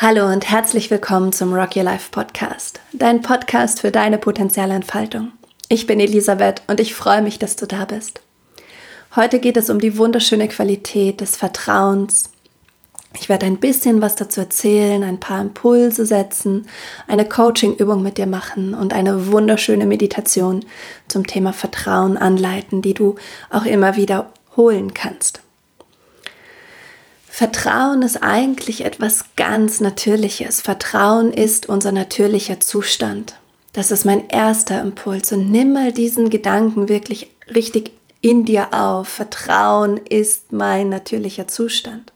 [0.00, 5.32] Hallo und herzlich willkommen zum Rock Your Life Podcast, dein Podcast für deine potenzielle Entfaltung.
[5.68, 8.20] Ich bin Elisabeth und ich freue mich, dass du da bist.
[9.16, 12.30] Heute geht es um die wunderschöne Qualität des Vertrauens.
[13.12, 16.68] Ich werde ein bisschen was dazu erzählen, ein paar Impulse setzen,
[17.08, 20.64] eine Coaching-Übung mit dir machen und eine wunderschöne Meditation
[21.08, 23.16] zum Thema Vertrauen anleiten, die du
[23.50, 25.40] auch immer wieder holen kannst.
[27.38, 30.60] Vertrauen ist eigentlich etwas ganz Natürliches.
[30.60, 33.36] Vertrauen ist unser natürlicher Zustand.
[33.72, 35.30] Das ist mein erster Impuls.
[35.30, 37.92] Und nimm mal diesen Gedanken wirklich richtig
[38.22, 39.06] in dir auf.
[39.06, 42.12] Vertrauen ist mein natürlicher Zustand.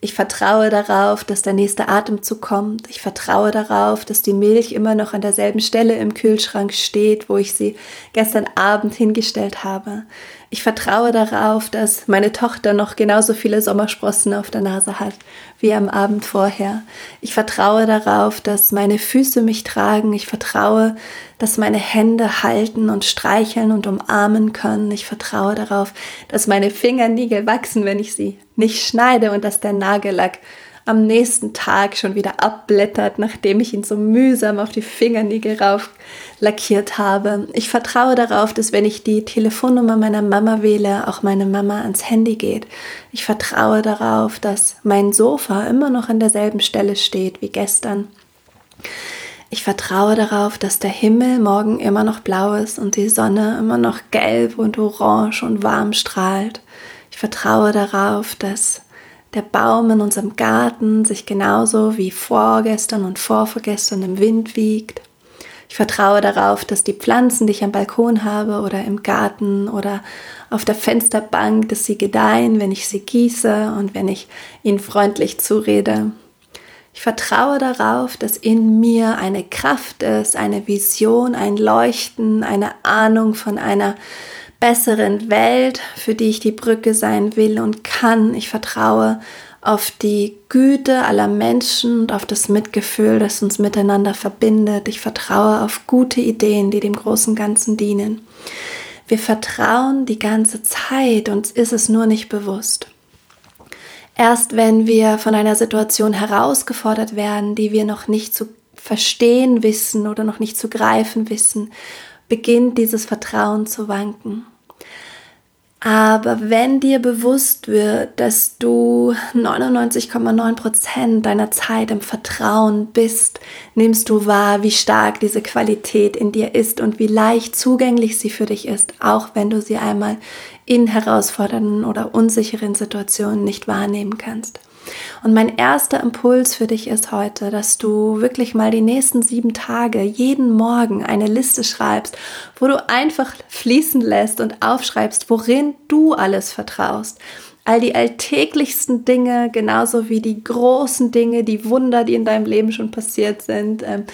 [0.00, 2.90] Ich vertraue darauf, dass der nächste Atemzug kommt.
[2.90, 7.36] Ich vertraue darauf, dass die Milch immer noch an derselben Stelle im Kühlschrank steht, wo
[7.36, 7.76] ich sie
[8.14, 10.02] gestern Abend hingestellt habe.
[10.50, 15.12] Ich vertraue darauf, dass meine Tochter noch genauso viele Sommersprossen auf der Nase hat
[15.60, 16.82] wie am Abend vorher.
[17.20, 20.12] Ich vertraue darauf, dass meine Füße mich tragen.
[20.12, 20.96] Ich vertraue,
[21.38, 24.90] dass meine Hände halten und streicheln und umarmen können.
[24.90, 25.92] Ich vertraue darauf,
[26.28, 30.38] dass meine Fingernägel wachsen, wenn ich sie nicht schneide und dass der Nagellack
[30.88, 35.90] am nächsten Tag schon wieder abblättert, nachdem ich ihn so mühsam auf die Fingernägel rauf
[36.40, 37.46] lackiert habe.
[37.52, 42.08] Ich vertraue darauf, dass wenn ich die Telefonnummer meiner Mama wähle, auch meine Mama ans
[42.08, 42.66] Handy geht.
[43.12, 48.08] Ich vertraue darauf, dass mein Sofa immer noch an derselben Stelle steht wie gestern.
[49.50, 53.78] Ich vertraue darauf, dass der Himmel morgen immer noch blau ist und die Sonne immer
[53.78, 56.60] noch gelb und orange und warm strahlt.
[57.10, 58.82] Ich vertraue darauf, dass
[59.34, 65.02] der Baum in unserem Garten sich genauso wie vorgestern und vorvorgestern im Wind wiegt.
[65.68, 70.02] Ich vertraue darauf, dass die Pflanzen, die ich am Balkon habe oder im Garten oder
[70.48, 74.28] auf der Fensterbank, dass sie gedeihen, wenn ich sie gieße und wenn ich
[74.62, 76.10] ihnen freundlich zurede.
[76.94, 83.34] Ich vertraue darauf, dass in mir eine Kraft ist, eine Vision, ein Leuchten, eine Ahnung
[83.34, 83.94] von einer
[84.60, 88.34] besseren Welt, für die ich die Brücke sein will und kann.
[88.34, 89.20] Ich vertraue
[89.60, 94.88] auf die Güte aller Menschen und auf das Mitgefühl, das uns miteinander verbindet.
[94.88, 98.26] Ich vertraue auf gute Ideen, die dem großen Ganzen dienen.
[99.06, 102.88] Wir vertrauen die ganze Zeit, uns ist es nur nicht bewusst.
[104.16, 110.06] Erst wenn wir von einer Situation herausgefordert werden, die wir noch nicht zu verstehen wissen
[110.06, 111.72] oder noch nicht zu greifen wissen,
[112.28, 114.44] beginnt dieses Vertrauen zu wanken.
[115.80, 123.38] Aber wenn dir bewusst wird, dass du 99,9 Prozent deiner Zeit im Vertrauen bist,
[123.76, 128.30] nimmst du wahr, wie stark diese Qualität in dir ist und wie leicht zugänglich sie
[128.30, 130.16] für dich ist, auch wenn du sie einmal
[130.66, 134.58] in herausfordernden oder unsicheren Situationen nicht wahrnehmen kannst.
[135.22, 139.54] Und mein erster Impuls für dich ist heute, dass du wirklich mal die nächsten sieben
[139.54, 142.16] Tage jeden Morgen eine Liste schreibst,
[142.58, 147.18] wo du einfach fließen lässt und aufschreibst, worin du alles vertraust.
[147.64, 152.72] All die alltäglichsten Dinge, genauso wie die großen Dinge, die Wunder, die in deinem Leben
[152.72, 154.04] schon passiert sind, ähm,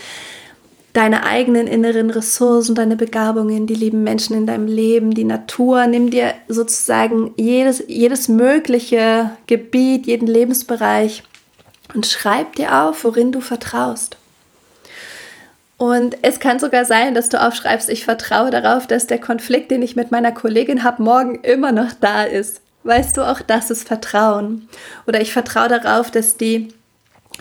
[0.95, 5.87] deine eigenen inneren Ressourcen, deine Begabungen, die lieben Menschen in deinem Leben, die Natur.
[5.87, 11.25] Nimm dir sozusagen jedes, jedes mögliche Gebiet, jeden Lebensbereich
[11.95, 14.17] und schreib dir auf, worin du vertraust.
[15.77, 19.83] Und es kann sogar sein, dass du aufschreibst, ich vertraue darauf, dass der Konflikt, den
[19.83, 22.61] ich mit meiner Kollegin habe, morgen immer noch da ist.
[22.85, 24.69] Weißt du, auch das ist Vertrauen.
[25.09, 26.69] Oder ich vertraue darauf, dass die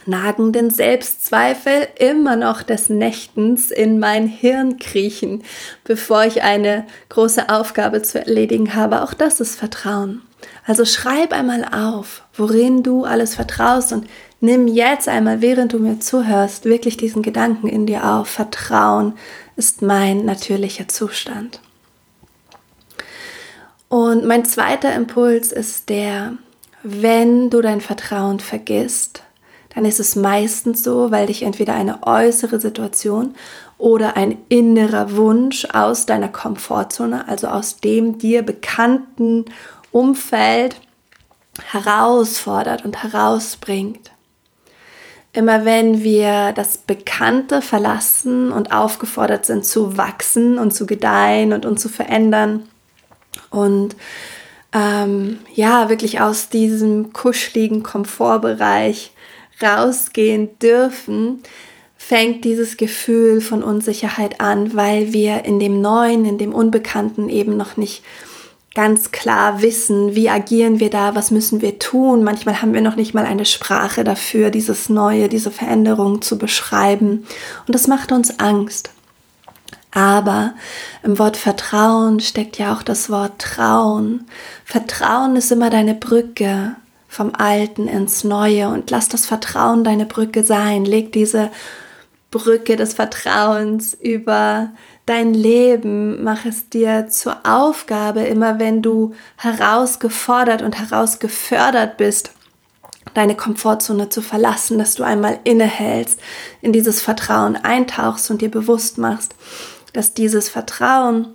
[0.06, 5.44] nagenden Selbstzweifel immer noch des Nächtens in mein Hirn kriechen,
[5.84, 9.02] bevor ich eine große Aufgabe zu erledigen habe.
[9.02, 10.22] Auch das ist Vertrauen.
[10.66, 14.08] Also schreib einmal auf, worin du alles vertraust und
[14.40, 18.28] nimm jetzt einmal, während du mir zuhörst, wirklich diesen Gedanken in dir auf.
[18.28, 19.14] Vertrauen
[19.56, 21.60] ist mein natürlicher Zustand.
[23.90, 26.34] Und mein zweiter Impuls ist der,
[26.81, 29.22] wenn du dein Vertrauen vergisst,
[29.75, 33.36] dann ist es meistens so, weil dich entweder eine äußere Situation
[33.77, 39.45] oder ein innerer Wunsch aus deiner Komfortzone, also aus dem dir bekannten
[39.92, 40.80] Umfeld
[41.71, 44.12] herausfordert und herausbringt.
[45.33, 51.65] Immer wenn wir das Bekannte verlassen und aufgefordert sind zu wachsen und zu gedeihen und
[51.65, 52.69] uns zu verändern
[53.50, 53.95] und
[54.74, 59.12] ähm, ja, wirklich aus diesem kuscheligen Komfortbereich
[59.61, 61.41] rausgehen dürfen,
[61.95, 67.55] fängt dieses Gefühl von Unsicherheit an, weil wir in dem Neuen, in dem Unbekannten eben
[67.55, 68.03] noch nicht
[68.75, 72.23] ganz klar wissen, wie agieren wir da, was müssen wir tun.
[72.23, 77.25] Manchmal haben wir noch nicht mal eine Sprache dafür, dieses Neue, diese Veränderung zu beschreiben.
[77.67, 78.89] Und das macht uns Angst.
[79.91, 80.55] Aber
[81.03, 84.25] im Wort Vertrauen steckt ja auch das Wort Trauen.
[84.65, 86.75] Vertrauen ist immer deine Brücke
[87.13, 90.86] vom Alten ins Neue und lass das Vertrauen deine Brücke sein.
[90.86, 91.51] Leg diese
[92.31, 94.71] Brücke des Vertrauens über
[95.06, 96.24] dein Leben.
[96.24, 102.31] Mach es dir zur Aufgabe, immer wenn du herausgefordert und herausgefördert bist,
[103.13, 106.19] deine Komfortzone zu verlassen, dass du einmal innehältst,
[106.62, 109.36] in dieses Vertrauen eintauchst und dir bewusst machst,
[109.94, 111.27] dass dieses Vertrauen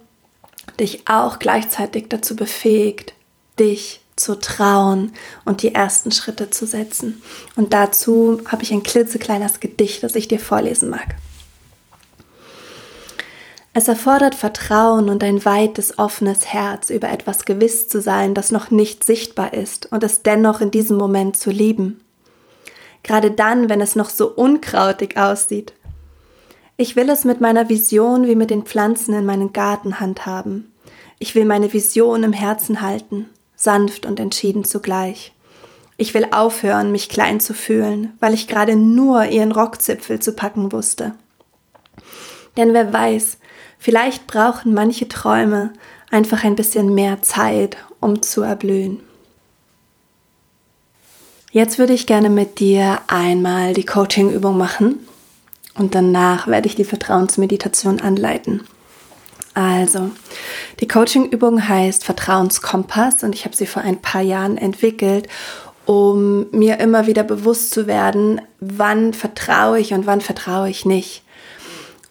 [0.80, 3.14] dich auch gleichzeitig dazu befähigt,
[3.60, 5.12] dich zu trauen
[5.44, 7.22] und die ersten Schritte zu setzen.
[7.56, 11.16] Und dazu habe ich ein klitzekleines Gedicht, das ich dir vorlesen mag.
[13.74, 18.70] Es erfordert Vertrauen und ein weites, offenes Herz, über etwas gewiss zu sein, das noch
[18.70, 22.00] nicht sichtbar ist und es dennoch in diesem Moment zu lieben.
[23.04, 25.74] Gerade dann, wenn es noch so unkrautig aussieht.
[26.76, 30.72] Ich will es mit meiner Vision wie mit den Pflanzen in meinem Garten handhaben.
[31.20, 33.28] Ich will meine Vision im Herzen halten
[33.58, 35.34] sanft und entschieden zugleich.
[35.98, 40.72] Ich will aufhören, mich klein zu fühlen, weil ich gerade nur ihren Rockzipfel zu packen
[40.72, 41.14] wusste.
[42.56, 43.38] Denn wer weiß,
[43.78, 45.72] vielleicht brauchen manche Träume
[46.10, 49.00] einfach ein bisschen mehr Zeit, um zu erblühen.
[51.50, 55.00] Jetzt würde ich gerne mit dir einmal die Coaching-Übung machen
[55.74, 58.62] und danach werde ich die Vertrauensmeditation anleiten.
[59.58, 60.12] Also,
[60.78, 65.26] die Coaching-Übung heißt Vertrauenskompass und ich habe sie vor ein paar Jahren entwickelt,
[65.84, 71.24] um mir immer wieder bewusst zu werden, wann vertraue ich und wann vertraue ich nicht.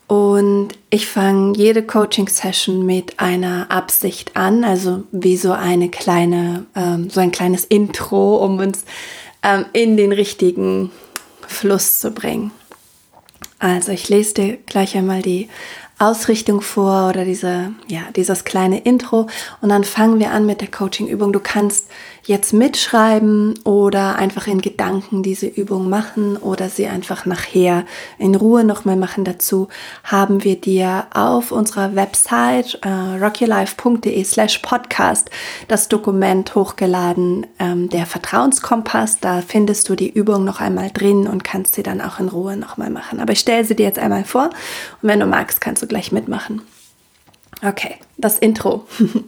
[0.08, 7.10] Und ich fange jede Coaching-Session mit einer Absicht an, also wie so eine kleine, ähm,
[7.10, 8.84] so ein kleines Intro, um uns
[9.42, 10.92] ähm, in den richtigen
[11.48, 12.52] Fluss zu bringen.
[13.58, 15.48] Also ich lese dir gleich einmal die
[16.00, 19.28] Ausrichtung vor oder diese, ja, dieses kleine Intro
[19.62, 21.34] und dann fangen wir an mit der Coaching-Übung.
[21.34, 21.88] Du kannst
[22.28, 27.86] jetzt mitschreiben oder einfach in Gedanken diese Übung machen oder sie einfach nachher
[28.20, 29.24] in Ruhe nochmal machen.
[29.24, 29.70] Dazu
[30.04, 35.30] haben wir dir auf unserer Website äh, rockylife.de slash podcast
[35.70, 39.20] das Dokument hochgeladen, ähm, der Vertrauenskompass.
[39.20, 42.58] Da findest du die Übung noch einmal drin und kannst sie dann auch in Ruhe
[42.58, 43.22] nochmal machen.
[43.22, 44.50] Aber ich stelle sie dir jetzt einmal vor
[45.02, 46.62] und wenn du magst, kannst du gleich mitmachen.
[47.66, 48.86] Okay, das Intro.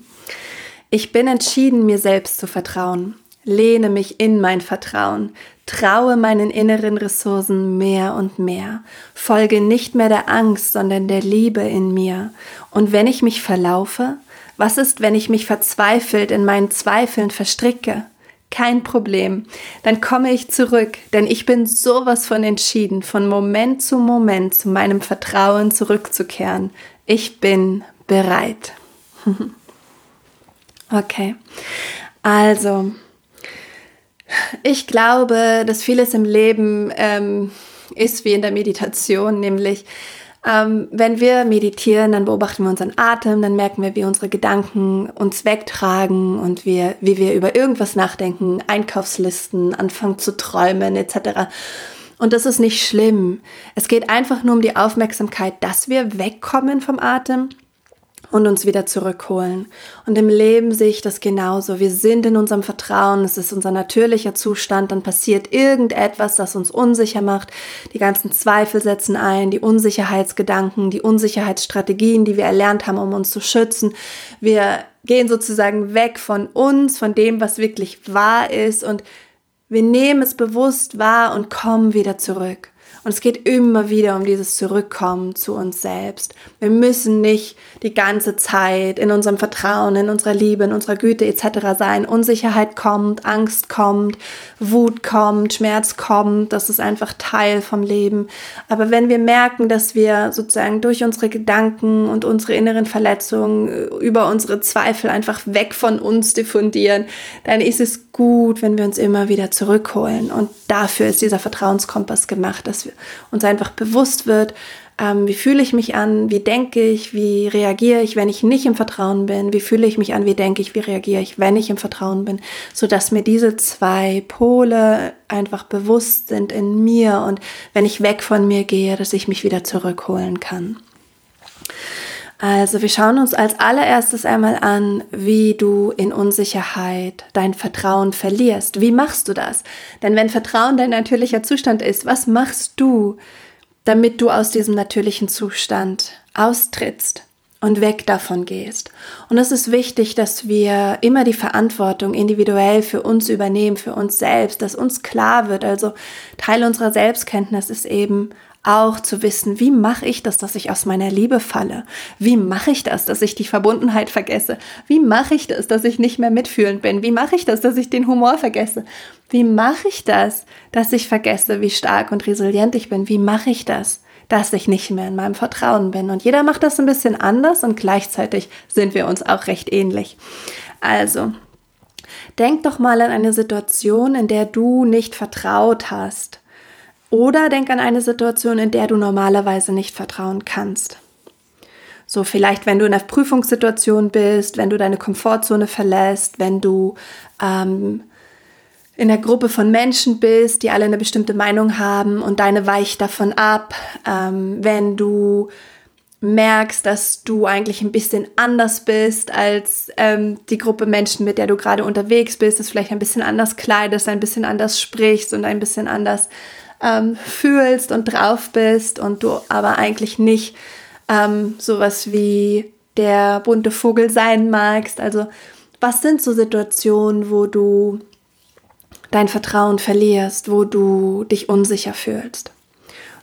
[0.91, 3.13] Ich bin entschieden, mir selbst zu vertrauen.
[3.44, 5.33] Lehne mich in mein Vertrauen,
[5.67, 8.83] traue meinen inneren Ressourcen mehr und mehr,
[9.13, 12.33] folge nicht mehr der Angst, sondern der Liebe in mir.
[12.71, 14.17] Und wenn ich mich verlaufe,
[14.57, 18.03] was ist, wenn ich mich verzweifelt in meinen Zweifeln verstricke?
[18.51, 19.46] Kein Problem,
[19.84, 24.69] dann komme ich zurück, denn ich bin sowas von entschieden, von Moment zu Moment zu
[24.69, 26.72] meinem Vertrauen zurückzukehren.
[27.06, 28.74] Ich bin bereit.
[30.92, 31.36] okay,
[32.24, 32.92] also
[34.63, 37.51] ich glaube, dass vieles im Leben ähm,
[37.96, 39.86] ist wie in der Meditation, nämlich
[40.50, 45.10] ähm, wenn wir meditieren, dann beobachten wir unseren Atem, dann merken wir, wie unsere Gedanken
[45.12, 51.51] uns wegtragen und wir, wie wir über irgendwas nachdenken, Einkaufslisten, anfangen zu träumen etc.
[52.18, 53.42] Und das ist nicht schlimm.
[53.75, 57.50] Es geht einfach nur um die Aufmerksamkeit, dass wir wegkommen vom Atem
[58.31, 59.67] und uns wieder zurückholen.
[60.05, 61.79] Und im Leben sehe ich das genauso.
[61.79, 66.71] Wir sind in unserem Vertrauen, es ist unser natürlicher Zustand, dann passiert irgendetwas, das uns
[66.71, 67.51] unsicher macht.
[67.93, 73.31] Die ganzen Zweifel setzen ein, die Unsicherheitsgedanken, die Unsicherheitsstrategien, die wir erlernt haben, um uns
[73.31, 73.93] zu schützen.
[74.39, 79.03] Wir gehen sozusagen weg von uns, von dem, was wirklich wahr ist und
[79.69, 82.71] wir nehmen es bewusst wahr und kommen wieder zurück.
[83.03, 86.36] Und es geht immer wieder um dieses Zurückkommen zu uns selbst.
[86.60, 91.25] Wir müssen nicht die ganze Zeit in unserem Vertrauen, in unserer Liebe, in unserer Güte
[91.25, 91.77] etc.
[91.77, 92.06] sein.
[92.06, 94.18] Unsicherheit kommt, Angst kommt,
[94.60, 96.51] Wut kommt, Schmerz kommt.
[96.51, 98.27] Das ist einfach Teil vom Leben.
[98.68, 103.84] Aber wenn wir merken, dass wir sozusagen durch unsere Gedanken und unsere inneren Verletzungen äh,
[104.00, 107.06] über unsere Zweifel einfach weg von uns diffundieren,
[107.44, 110.32] dann ist es gut, wenn wir uns immer wieder zurückholen.
[110.32, 112.88] Und dafür ist dieser Vertrauenskompass gemacht, dass wir
[113.31, 114.53] uns einfach bewusst wird,
[115.00, 118.65] ähm, wie fühle ich mich an, wie denke ich, wie reagiere ich, wenn ich nicht
[118.65, 121.55] im Vertrauen bin, wie fühle ich mich an, wie denke ich, wie reagiere ich, wenn
[121.55, 122.41] ich im Vertrauen bin,
[122.74, 127.39] so dass mir diese zwei Pole einfach bewusst sind in mir und
[127.74, 130.77] wenn ich weg von mir gehe, dass ich mich wieder zurückholen kann.
[132.41, 138.79] Also wir schauen uns als allererstes einmal an, wie du in Unsicherheit dein Vertrauen verlierst.
[138.79, 139.63] Wie machst du das?
[140.01, 143.17] Denn wenn Vertrauen dein natürlicher Zustand ist, was machst du,
[143.84, 147.24] damit du aus diesem natürlichen Zustand austrittst?
[147.62, 148.91] und weg davon gehst.
[149.27, 154.17] Und es ist wichtig, dass wir immer die Verantwortung individuell für uns übernehmen, für uns
[154.17, 155.65] selbst, dass uns klar wird.
[155.65, 155.93] Also
[156.38, 158.29] Teil unserer Selbstkenntnis ist eben
[158.63, 161.86] auch zu wissen, wie mache ich das, dass ich aus meiner Liebe falle?
[162.18, 164.58] Wie mache ich das, dass ich die Verbundenheit vergesse?
[164.88, 167.01] Wie mache ich das, dass ich nicht mehr mitfühlend bin?
[167.01, 168.84] Wie mache ich das, dass ich den Humor vergesse?
[169.30, 173.08] Wie mache ich das, dass ich vergesse, wie stark und resilient ich bin?
[173.08, 174.01] Wie mache ich das?
[174.30, 176.12] dass ich nicht mehr in meinem Vertrauen bin.
[176.12, 180.18] Und jeder macht das ein bisschen anders und gleichzeitig sind wir uns auch recht ähnlich.
[180.82, 181.34] Also,
[182.38, 186.39] denk doch mal an eine Situation, in der du nicht vertraut hast.
[187.10, 190.98] Oder denk an eine Situation, in der du normalerweise nicht vertrauen kannst.
[192.06, 196.96] So vielleicht, wenn du in einer Prüfungssituation bist, wenn du deine Komfortzone verlässt, wenn du
[197.42, 198.01] ähm,
[198.96, 203.00] in einer Gruppe von Menschen bist, die alle eine bestimmte Meinung haben und deine weicht
[203.00, 203.74] davon ab,
[204.08, 205.50] ähm, wenn du
[206.22, 211.48] merkst, dass du eigentlich ein bisschen anders bist als ähm, die Gruppe Menschen, mit der
[211.48, 215.46] du gerade unterwegs bist, dass vielleicht ein bisschen anders kleidest, ein bisschen anders sprichst und
[215.46, 216.28] ein bisschen anders
[216.81, 220.55] ähm, fühlst und drauf bist und du aber eigentlich nicht
[221.07, 225.00] ähm, sowas wie der bunte Vogel sein magst.
[225.00, 225.27] Also
[225.81, 228.00] was sind so Situationen, wo du
[229.12, 232.51] dein Vertrauen verlierst, wo du dich unsicher fühlst.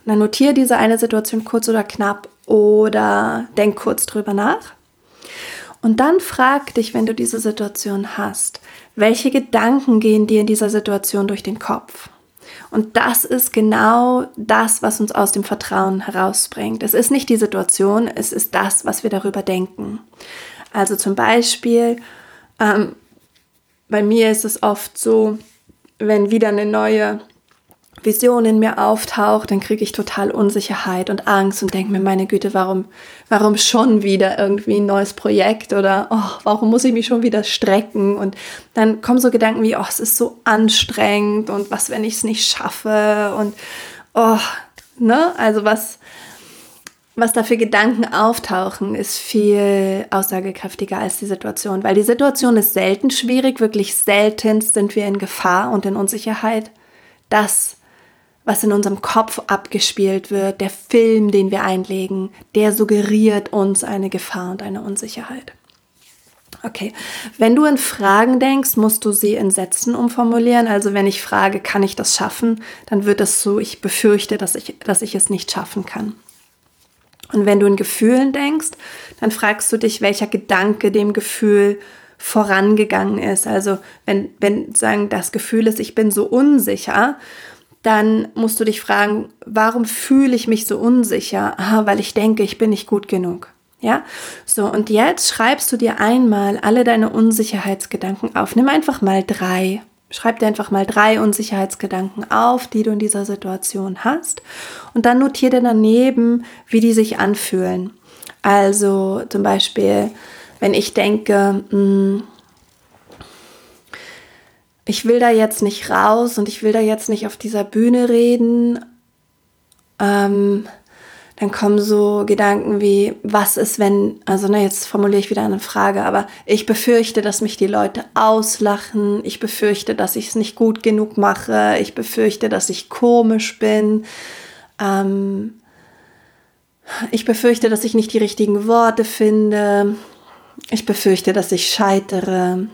[0.05, 4.73] Und dann notiere diese eine Situation kurz oder knapp oder denk kurz drüber nach.
[5.81, 8.59] Und dann frag dich, wenn du diese Situation hast,
[8.95, 12.09] welche Gedanken gehen dir in dieser Situation durch den Kopf?
[12.77, 16.83] Und das ist genau das, was uns aus dem Vertrauen herausbringt.
[16.83, 19.97] Es ist nicht die Situation, es ist das, was wir darüber denken.
[20.73, 21.95] Also zum Beispiel,
[22.59, 22.95] ähm,
[23.89, 25.39] bei mir ist es oft so,
[25.97, 27.19] wenn wieder eine neue
[28.03, 32.27] Vision in mir auftaucht, dann kriege ich total Unsicherheit und Angst und denke mir, meine
[32.27, 32.85] Güte, warum,
[33.27, 37.43] warum schon wieder irgendwie ein neues Projekt oder oh, warum muss ich mich schon wieder
[37.43, 38.15] strecken?
[38.15, 38.35] Und
[38.73, 42.23] dann kommen so Gedanken wie, oh, es ist so anstrengend und was, wenn ich es
[42.23, 43.33] nicht schaffe?
[43.37, 43.55] Und
[44.13, 44.37] oh,
[44.99, 45.33] ne?
[45.37, 45.97] Also was,
[47.15, 52.73] was da für Gedanken auftauchen, ist viel aussagekräftiger als die Situation, weil die Situation ist
[52.73, 56.69] selten schwierig, wirklich selten sind wir in Gefahr und in Unsicherheit.
[57.29, 57.76] Das,
[58.47, 64.09] was in unserem Kopf abgespielt wird, der Film, den wir einlegen, der suggeriert uns eine
[64.09, 65.51] Gefahr und eine Unsicherheit.
[66.63, 66.93] Okay,
[67.37, 70.67] wenn du in Fragen denkst, musst du sie in Sätzen umformulieren.
[70.67, 74.55] Also wenn ich frage, kann ich das schaffen, dann wird es so, ich befürchte, dass
[74.55, 76.15] ich, dass ich es nicht schaffen kann.
[77.33, 78.69] Und wenn du in Gefühlen denkst,
[79.19, 81.79] dann fragst du dich, welcher Gedanke dem Gefühl
[82.17, 83.45] vorangegangen ist.
[83.45, 87.17] Also wenn, wenn sagen, das Gefühl ist, ich bin so unsicher,
[87.87, 91.57] dann musst du dich fragen, warum fühle ich mich so unsicher?
[91.57, 93.47] Aha, weil ich denke, ich bin nicht gut genug.
[93.79, 94.03] Ja,
[94.45, 98.55] so und jetzt schreibst du dir einmal alle deine Unsicherheitsgedanken auf.
[98.55, 103.25] Nimm einfach mal drei Schreib dir einfach mal drei Unsicherheitsgedanken auf, die du in dieser
[103.25, 104.41] Situation hast.
[104.93, 107.91] Und dann notiere dir daneben, wie die sich anfühlen.
[108.41, 110.09] Also zum Beispiel,
[110.61, 112.23] wenn ich denke, hm,
[114.87, 118.09] ich will da jetzt nicht raus und ich will da jetzt nicht auf dieser Bühne
[118.09, 118.79] reden,
[119.99, 120.67] ähm,
[121.39, 125.59] dann kommen so Gedanken wie, was ist, wenn, also ne, jetzt formuliere ich wieder eine
[125.59, 130.55] Frage, aber ich befürchte, dass mich die Leute auslachen, ich befürchte, dass ich es nicht
[130.55, 134.05] gut genug mache, ich befürchte, dass ich komisch bin,
[134.81, 135.61] ähm,
[137.11, 139.95] ich befürchte, dass ich nicht die richtigen Worte finde,
[140.71, 142.67] ich befürchte, dass ich scheitere.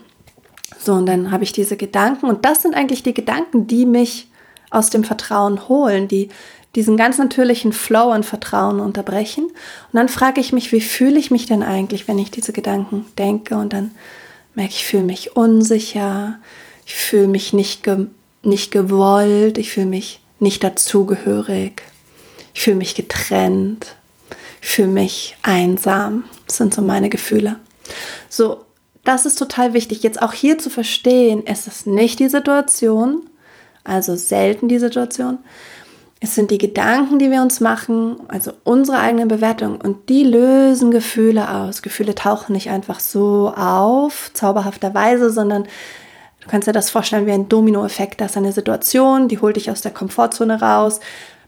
[0.83, 4.27] So, und dann habe ich diese Gedanken und das sind eigentlich die Gedanken, die mich
[4.69, 6.29] aus dem Vertrauen holen, die
[6.75, 9.45] diesen ganz natürlichen Flow und Vertrauen unterbrechen.
[9.45, 9.53] Und
[9.93, 13.55] dann frage ich mich, wie fühle ich mich denn eigentlich, wenn ich diese Gedanken denke?
[13.55, 13.91] Und dann
[14.55, 16.39] merke ich, ich fühle mich unsicher,
[16.85, 18.07] ich fühle mich nicht, ge
[18.41, 21.81] nicht gewollt, ich fühle mich nicht dazugehörig,
[22.53, 23.95] ich fühle mich getrennt,
[24.61, 26.25] ich fühle mich einsam.
[26.47, 27.57] Das sind so meine Gefühle.
[28.27, 28.65] So,
[29.03, 33.29] das ist total wichtig, jetzt auch hier zu verstehen, es ist nicht die Situation,
[33.83, 35.39] also selten die Situation,
[36.21, 40.89] es sind die Gedanken, die wir uns machen, also unsere eigenen Bewertungen und die lösen
[40.89, 41.81] Gefühle aus.
[41.81, 47.49] Gefühle tauchen nicht einfach so auf, zauberhafterweise, sondern du kannst dir das vorstellen wie ein
[47.49, 48.21] Dominoeffekt.
[48.21, 51.01] Das ist eine Situation, die holt dich aus der Komfortzone raus,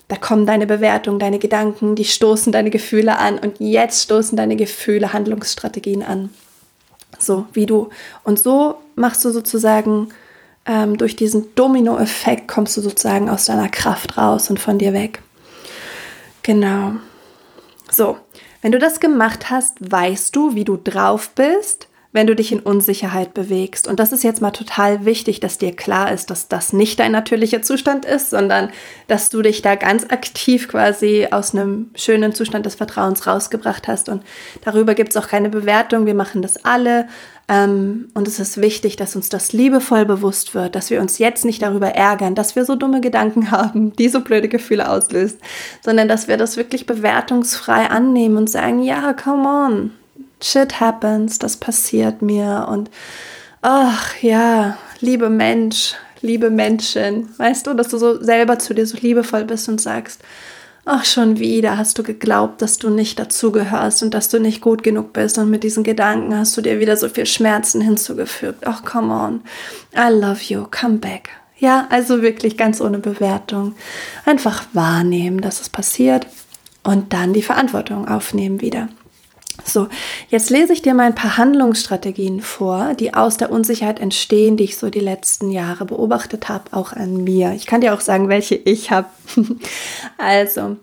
[0.09, 4.57] da kommen deine Bewertungen, deine Gedanken, die stoßen deine Gefühle an und jetzt stoßen deine
[4.57, 6.31] Gefühle Handlungsstrategien an.
[7.17, 7.89] So wie du.
[8.23, 10.09] Und so machst du sozusagen
[10.65, 15.21] ähm, durch diesen Domino-Effekt kommst du sozusagen aus deiner Kraft raus und von dir weg.
[16.43, 16.93] Genau.
[17.91, 18.17] So,
[18.61, 22.61] wenn du das gemacht hast, weißt du, wie du drauf bist wenn du dich in
[22.61, 23.89] Unsicherheit bewegst.
[23.89, 27.11] Und das ist jetzt mal total wichtig, dass dir klar ist, dass das nicht dein
[27.11, 28.69] natürlicher Zustand ist, sondern
[29.09, 34.07] dass du dich da ganz aktiv quasi aus einem schönen Zustand des Vertrauens rausgebracht hast.
[34.07, 34.23] Und
[34.63, 36.05] darüber gibt es auch keine Bewertung.
[36.05, 37.09] Wir machen das alle.
[37.49, 41.43] Ähm, und es ist wichtig, dass uns das liebevoll bewusst wird, dass wir uns jetzt
[41.43, 45.39] nicht darüber ärgern, dass wir so dumme Gedanken haben, die so blöde Gefühle auslösen,
[45.83, 49.91] sondern dass wir das wirklich bewertungsfrei annehmen und sagen, ja, come on,
[50.45, 52.89] shit happens, das passiert mir und
[53.61, 58.97] ach ja, liebe Mensch, liebe Menschen, weißt du, dass du so selber zu dir so
[58.97, 60.21] liebevoll bist und sagst,
[60.85, 64.83] ach schon wieder hast du geglaubt, dass du nicht dazugehörst und dass du nicht gut
[64.83, 68.67] genug bist und mit diesen Gedanken hast du dir wieder so viel Schmerzen hinzugefügt.
[68.67, 69.41] Ach, come on,
[69.95, 71.29] I love you, come back.
[71.57, 73.75] Ja, also wirklich ganz ohne Bewertung.
[74.25, 76.27] Einfach wahrnehmen, dass es passiert
[76.83, 78.89] und dann die Verantwortung aufnehmen wieder.
[79.63, 79.87] So,
[80.29, 84.65] jetzt lese ich dir mal ein paar Handlungsstrategien vor, die aus der Unsicherheit entstehen, die
[84.65, 87.53] ich so die letzten Jahre beobachtet habe, auch an mir.
[87.53, 89.07] Ich kann dir auch sagen, welche ich habe.
[90.17, 90.77] also,